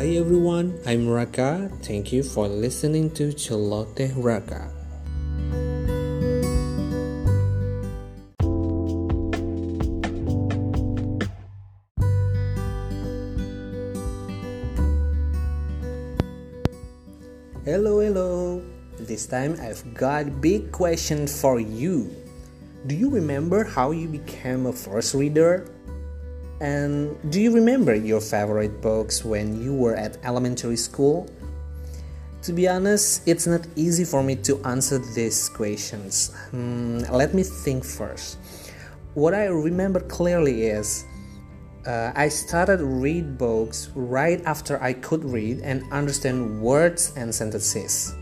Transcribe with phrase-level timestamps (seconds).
[0.00, 1.68] Hi everyone, I'm Raka.
[1.84, 4.72] Thank you for listening to Celote Raka.
[17.68, 18.64] Hello, hello.
[18.96, 22.08] This time I've got big question for you.
[22.86, 25.68] Do you remember how you became a first reader?
[26.60, 31.28] And do you remember your favorite books when you were at elementary school?
[32.42, 36.34] To be honest, it's not easy for me to answer these questions.
[36.50, 38.38] Hmm, let me think first.
[39.14, 41.04] What I remember clearly is
[41.86, 48.14] uh, I started read books right after I could read and understand words and sentences.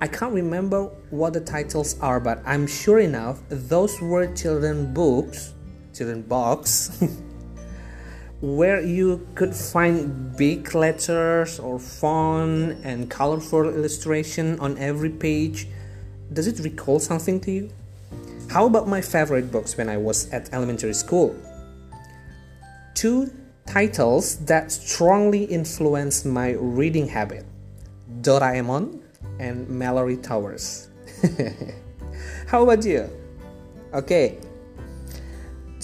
[0.00, 5.53] I can't remember what the titles are, but I'm sure enough those were children books,
[5.94, 7.02] children books,
[8.40, 15.68] where you could find big letters or font and colorful illustration on every page.
[16.32, 17.70] Does it recall something to you?
[18.50, 21.34] How about my favorite books when I was at elementary school?
[22.94, 23.32] Two
[23.66, 27.44] titles that strongly influenced my reading habit
[28.20, 29.00] Doraemon
[29.38, 30.88] and Mallory Towers.
[32.46, 33.08] How about you?
[33.92, 34.38] Okay.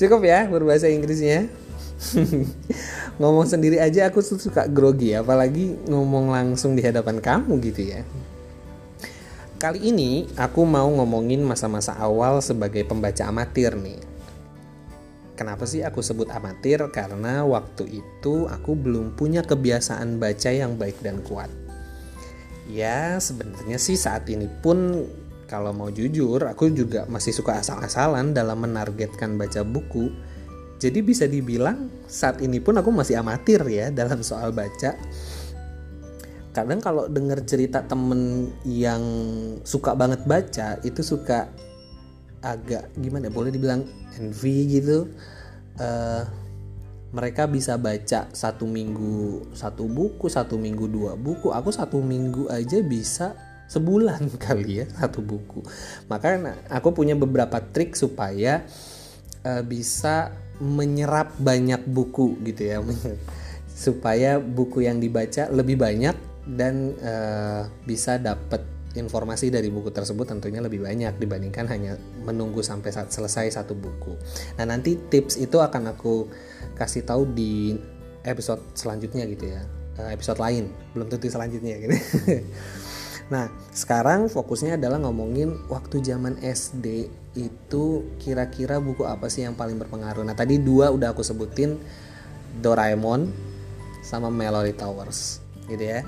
[0.00, 1.52] Cukup ya berbahasa Inggrisnya.
[3.20, 8.00] ngomong sendiri aja aku suka grogi, apalagi ngomong langsung di hadapan kamu gitu ya.
[9.60, 14.00] Kali ini aku mau ngomongin masa-masa awal sebagai pembaca amatir nih.
[15.36, 16.80] Kenapa sih aku sebut amatir?
[16.88, 21.52] Karena waktu itu aku belum punya kebiasaan baca yang baik dan kuat.
[22.72, 25.04] Ya, sebenarnya sih saat ini pun
[25.50, 30.06] kalau mau jujur, aku juga masih suka asal-asalan dalam menargetkan baca buku.
[30.78, 34.94] Jadi bisa dibilang saat ini pun aku masih amatir ya dalam soal baca.
[36.54, 39.02] Kadang kalau denger cerita temen yang
[39.66, 41.50] suka banget baca itu suka
[42.46, 43.83] agak gimana ya, boleh dibilang
[44.22, 45.10] envy gitu.
[45.83, 46.22] Uh,
[47.10, 51.50] mereka bisa baca satu minggu satu buku satu minggu dua buku.
[51.50, 55.63] Aku satu minggu aja bisa sebulan kali ya satu buku
[56.11, 58.67] makanya aku punya beberapa trik supaya
[59.47, 62.79] uh, bisa menyerap banyak buku gitu ya
[63.86, 66.13] supaya buku yang dibaca lebih banyak
[66.45, 68.61] dan uh, bisa dapat
[68.98, 71.95] informasi dari buku tersebut tentunya lebih banyak dibandingkan hanya
[72.27, 74.19] menunggu sampai saat selesai satu buku.
[74.58, 76.27] Nah nanti tips itu akan aku
[76.75, 77.79] kasih tahu di
[78.27, 79.63] episode selanjutnya gitu ya,
[80.02, 81.95] uh, episode lain belum tentu selanjutnya gitu.
[83.30, 87.07] nah sekarang fokusnya adalah ngomongin waktu zaman SD
[87.39, 87.85] itu
[88.18, 90.27] kira-kira buku apa sih yang paling berpengaruh.
[90.27, 91.79] Nah tadi dua udah aku sebutin
[92.58, 93.30] Doraemon
[94.02, 95.39] sama Melody Towers
[95.70, 96.02] gitu ya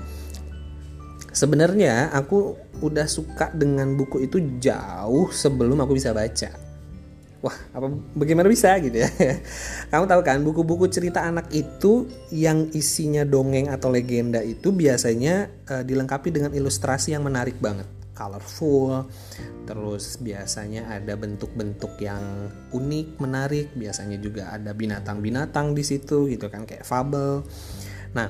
[1.33, 6.51] sebenarnya aku udah suka dengan buku itu jauh sebelum aku bisa baca
[7.43, 9.09] wah apa bagaimana bisa gitu ya?
[9.91, 15.83] Kamu tahu kan buku-buku cerita anak itu yang isinya dongeng atau legenda itu biasanya uh,
[15.83, 17.85] dilengkapi dengan ilustrasi yang menarik banget.
[18.13, 19.09] Colorful
[19.65, 26.69] terus biasanya ada bentuk-bentuk yang unik menarik biasanya juga ada binatang-binatang di situ gitu kan
[26.69, 27.41] kayak fable
[28.13, 28.29] nah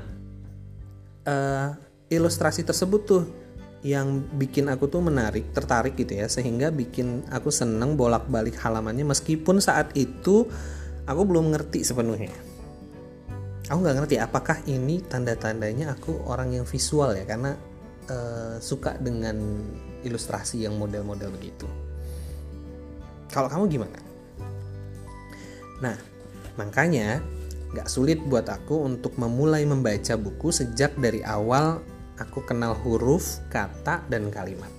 [1.28, 1.75] uh,
[2.07, 3.23] ilustrasi tersebut tuh
[3.84, 9.60] yang bikin aku tuh menarik, tertarik gitu ya, sehingga bikin aku seneng bolak-balik halamannya meskipun
[9.60, 10.48] saat itu
[11.04, 12.32] aku belum ngerti sepenuhnya.
[13.68, 17.60] Aku nggak ngerti apakah ini tanda-tandanya aku orang yang visual ya, karena
[18.08, 19.36] uh, suka dengan
[20.04, 21.68] ilustrasi yang model-model begitu.
[23.28, 24.00] Kalau kamu gimana?
[25.84, 26.00] Nah,
[26.56, 27.20] makanya
[27.74, 31.82] gak sulit buat aku untuk memulai membaca buku sejak dari awal
[32.18, 34.69] aku kenal huruf, kata, dan kalimat.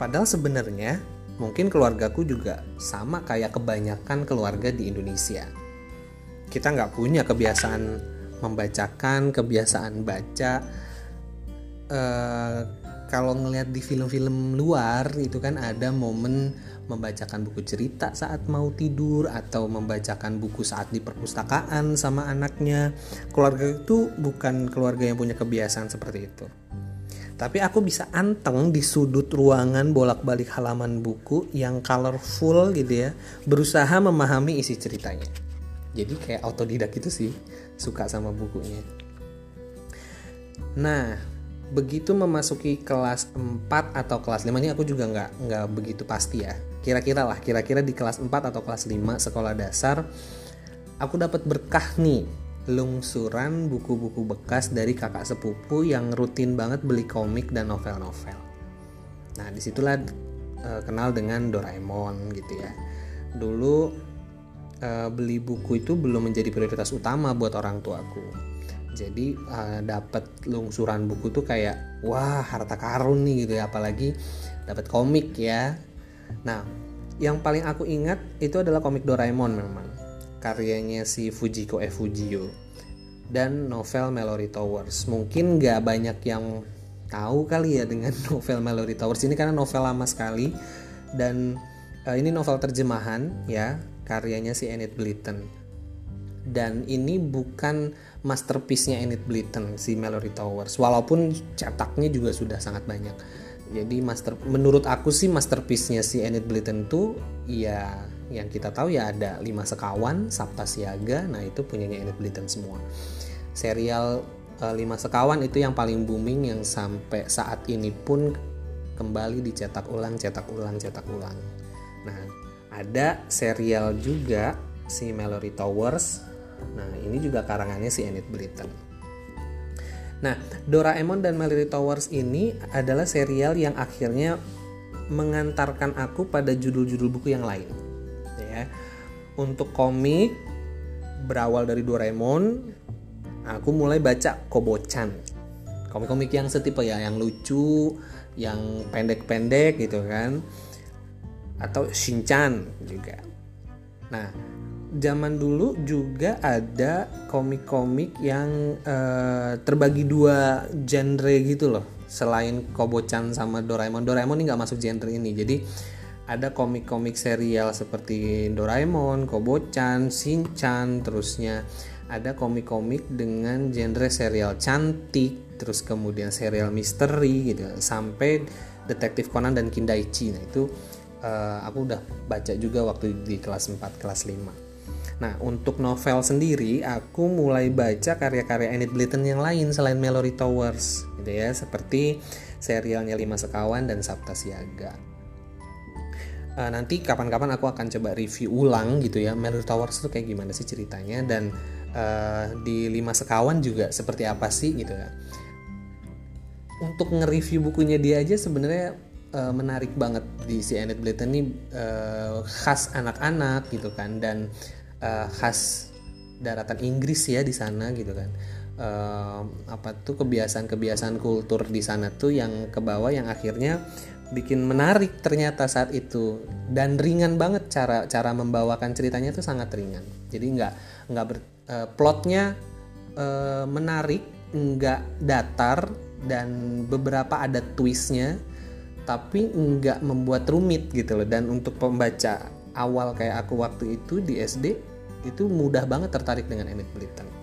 [0.00, 0.98] Padahal sebenarnya
[1.38, 5.46] mungkin keluargaku juga sama kayak kebanyakan keluarga di Indonesia.
[6.50, 7.82] Kita nggak punya kebiasaan
[8.42, 10.52] membacakan, kebiasaan baca.
[11.92, 12.60] Uh,
[13.12, 16.56] kalau ngelihat di film-film luar itu kan ada momen
[16.88, 22.96] membacakan buku cerita saat mau tidur atau membacakan buku saat di perpustakaan sama anaknya.
[23.28, 26.48] Keluarga itu bukan keluarga yang punya kebiasaan seperti itu.
[27.36, 33.10] Tapi aku bisa anteng di sudut ruangan bolak-balik halaman buku yang colorful gitu ya,
[33.44, 35.28] berusaha memahami isi ceritanya.
[35.92, 37.28] Jadi kayak autodidak itu sih,
[37.76, 38.80] suka sama bukunya.
[40.78, 41.31] Nah,
[41.72, 46.52] begitu memasuki kelas 4 atau kelas 5 ini aku juga nggak nggak begitu pasti ya
[46.84, 50.04] kira-kira lah kira-kira di kelas 4 atau kelas 5 sekolah dasar
[51.00, 52.28] aku dapat berkah nih
[52.70, 58.38] lungsuran buku-buku bekas dari kakak sepupu yang rutin banget beli komik dan novel-novel.
[59.34, 59.98] Nah di situlah
[60.62, 62.70] uh, kenal dengan Doraemon gitu ya.
[63.34, 63.76] Dulu
[64.78, 68.51] uh, beli buku itu belum menjadi prioritas utama buat orang tuaku.
[68.92, 74.12] Jadi uh, dapat lungsuran buku tuh kayak wah harta karun nih gitu ya, apalagi
[74.68, 75.76] dapat komik ya.
[76.44, 76.62] Nah
[77.20, 79.86] yang paling aku ingat itu adalah komik Doraemon memang
[80.42, 82.02] karyanya si Fujiko F.
[82.02, 82.50] Fujio
[83.32, 85.08] dan novel Mallory Towers.
[85.08, 86.66] Mungkin nggak banyak yang
[87.12, 90.50] tahu kali ya dengan novel Mallory Towers ini karena novel lama sekali
[91.12, 91.60] dan
[92.08, 93.76] uh, ini novel terjemahan ya
[94.08, 95.61] karyanya si Enid Blyton
[96.42, 97.94] dan ini bukan
[98.26, 100.74] masterpiece-nya Enid Blyton si Mallory Towers.
[100.78, 103.14] Walaupun cetaknya juga sudah sangat banyak.
[103.72, 107.16] Jadi master menurut aku sih masterpiece-nya si Enid Blyton tuh
[107.48, 112.50] ya yang kita tahu ya ada lima sekawan Sabta Siaga nah itu punyanya Enid Blyton
[112.50, 112.82] semua.
[113.56, 114.20] Serial
[114.60, 118.34] uh, lima sekawan itu yang paling booming yang sampai saat ini pun
[118.98, 121.38] kembali dicetak ulang cetak ulang cetak ulang.
[122.04, 122.20] Nah
[122.72, 126.31] ada serial juga si Mallory Towers
[126.74, 128.70] nah ini juga karangannya si Enid Blyton.
[130.22, 130.38] Nah,
[130.70, 134.38] Doraemon dan Mallory Towers ini adalah serial yang akhirnya
[135.10, 137.66] mengantarkan aku pada judul-judul buku yang lain
[138.52, 138.64] ya.
[139.40, 140.30] Untuk komik
[141.24, 142.42] berawal dari Doraemon
[143.48, 145.08] aku mulai baca Kobo-chan.
[145.88, 147.96] Komik-komik yang setipe ya yang lucu
[148.36, 150.40] yang pendek-pendek gitu kan.
[151.60, 153.20] Atau Shinchan juga.
[154.12, 154.28] Nah
[154.92, 161.84] zaman dulu juga ada komik-komik yang uh, terbagi dua genre gitu loh.
[162.04, 164.04] Selain Kobo-chan sama Doraemon.
[164.04, 165.32] Doraemon ini nggak masuk genre ini.
[165.32, 165.56] Jadi
[166.28, 171.64] ada komik-komik serial seperti Doraemon, Kobo-chan, Shin-chan, terusnya.
[172.12, 178.44] Ada komik-komik dengan genre serial cantik, terus kemudian serial misteri gitu, sampai
[178.84, 180.36] Detektif Conan dan Kindaichi.
[180.36, 180.68] Nah, itu
[181.24, 184.71] uh, aku udah baca juga waktu di kelas 4, kelas 5.
[185.22, 191.06] Nah, untuk novel sendiri, aku mulai baca karya-karya Enid Blyton yang lain selain Mallory Towers,
[191.22, 192.18] gitu ya, seperti
[192.58, 194.98] serialnya Lima Sekawan dan Sabta Siaga.
[196.52, 200.52] Uh, nanti kapan-kapan aku akan coba review ulang gitu ya Melody Towers itu kayak gimana
[200.52, 201.48] sih ceritanya dan
[201.96, 205.08] uh, di lima sekawan juga seperti apa sih gitu ya.
[206.84, 209.00] Untuk nge-review bukunya dia aja sebenarnya
[209.32, 211.40] uh, menarik banget di si Enid Blyton ini
[211.72, 214.52] uh, khas anak-anak gitu kan dan
[215.02, 215.90] uh, khas
[216.42, 218.30] daratan Inggris ya di sana gitu kan.
[218.72, 223.84] Uh, apa tuh kebiasaan-kebiasaan kultur di sana tuh yang ke bawah yang akhirnya
[224.32, 226.40] bikin menarik ternyata saat itu.
[226.72, 230.02] Dan ringan banget cara cara membawakan ceritanya itu sangat ringan.
[230.32, 230.72] Jadi nggak
[231.12, 231.38] nggak ber,
[231.68, 232.56] uh, plotnya
[233.14, 235.88] uh, menarik nggak datar
[236.22, 238.38] dan beberapa ada twistnya
[239.02, 241.28] tapi nggak membuat rumit gitu loh.
[241.28, 244.91] Dan untuk pembaca awal kayak aku waktu itu di SD
[245.22, 247.42] itu mudah banget tertarik dengan Enid Blyton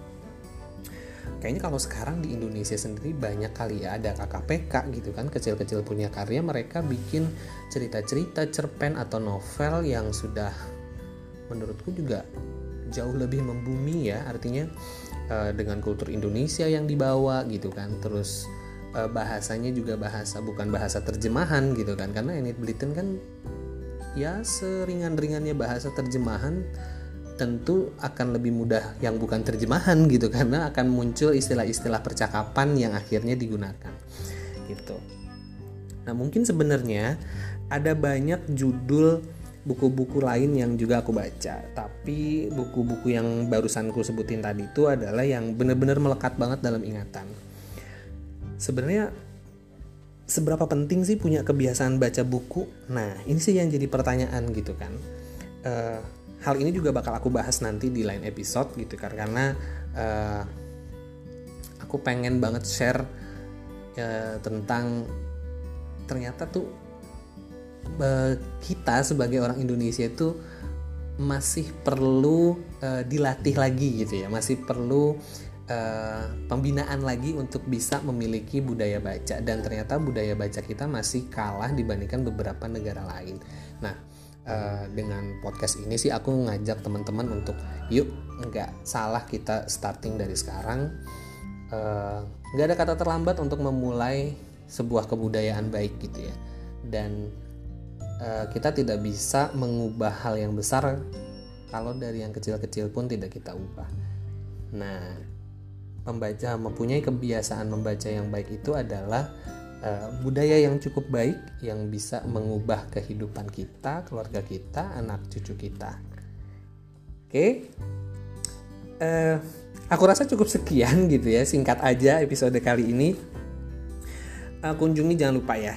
[1.40, 6.12] kayaknya kalau sekarang di Indonesia sendiri banyak kali ya ada KKPK gitu kan kecil-kecil punya
[6.12, 7.32] karya mereka bikin
[7.72, 10.52] cerita-cerita cerpen atau novel yang sudah
[11.48, 12.28] menurutku juga
[12.92, 14.26] jauh lebih membumi ya.
[14.28, 14.68] Artinya
[15.32, 18.46] uh, dengan kultur Indonesia yang dibawa gitu kan terus
[18.94, 22.12] uh, bahasanya juga bahasa bukan bahasa terjemahan gitu kan.
[22.12, 23.08] Karena Enid Blyton kan
[24.18, 26.66] ya seringan-ringannya bahasa terjemahan
[27.40, 33.40] tentu akan lebih mudah yang bukan terjemahan gitu karena akan muncul istilah-istilah percakapan yang akhirnya
[33.40, 33.96] digunakan
[34.68, 35.00] gitu.
[36.04, 37.16] Nah, mungkin sebenarnya
[37.72, 39.24] ada banyak judul
[39.64, 45.22] buku-buku lain yang juga aku baca, tapi buku-buku yang barusan aku sebutin tadi itu adalah
[45.22, 47.28] yang benar-benar melekat banget dalam ingatan.
[48.58, 49.14] Sebenarnya
[50.26, 52.66] seberapa penting sih punya kebiasaan baca buku?
[52.90, 54.94] Nah, ini sih yang jadi pertanyaan gitu kan.
[55.62, 56.02] Uh,
[56.40, 59.52] hal ini juga bakal aku bahas nanti di lain episode gitu karena
[59.96, 60.44] uh,
[61.84, 63.02] aku pengen banget share
[64.00, 65.04] uh, tentang
[66.08, 66.66] ternyata tuh
[68.00, 70.38] uh, kita sebagai orang Indonesia itu
[71.20, 74.32] masih perlu uh, dilatih lagi gitu ya.
[74.32, 75.20] Masih perlu
[75.68, 79.44] uh, pembinaan lagi untuk bisa memiliki budaya baca.
[79.44, 83.36] Dan ternyata budaya baca kita masih kalah dibandingkan beberapa negara lain.
[83.84, 84.09] Nah
[84.50, 87.56] uh, dengan podcast ini sih aku ngajak teman-teman untuk
[87.94, 88.10] yuk
[88.42, 90.90] nggak salah kita starting dari sekarang.
[91.70, 92.26] Uh,
[92.58, 94.34] ada kata terlambat untuk memulai
[94.66, 96.36] sebuah kebudayaan baik gitu ya.
[96.82, 97.30] Dan
[98.18, 100.98] uh, kita tidak bisa mengubah hal yang besar
[101.70, 103.86] kalau dari yang kecil-kecil pun tidak kita ubah.
[104.74, 105.18] Nah,
[106.10, 109.30] membaca mempunyai kebiasaan membaca yang baik itu adalah
[109.84, 116.00] uh, budaya yang cukup baik yang bisa mengubah kehidupan kita, keluarga kita, anak cucu kita.
[117.30, 117.52] Oke, okay?
[119.00, 119.36] uh, eh,
[119.88, 123.10] aku rasa cukup sekian gitu ya, singkat aja episode kali ini.
[124.60, 125.76] Uh, kunjungi jangan lupa ya,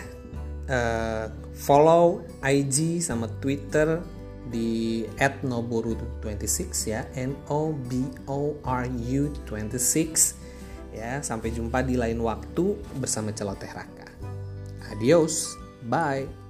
[0.66, 4.02] uh, follow IG sama Twitter
[4.50, 10.34] di @noboru26 ya N O B O R U 26
[10.92, 13.91] ya sampai jumpa di lain waktu bersama celoteh raka
[14.92, 15.58] Adiós.
[15.82, 16.41] Bye.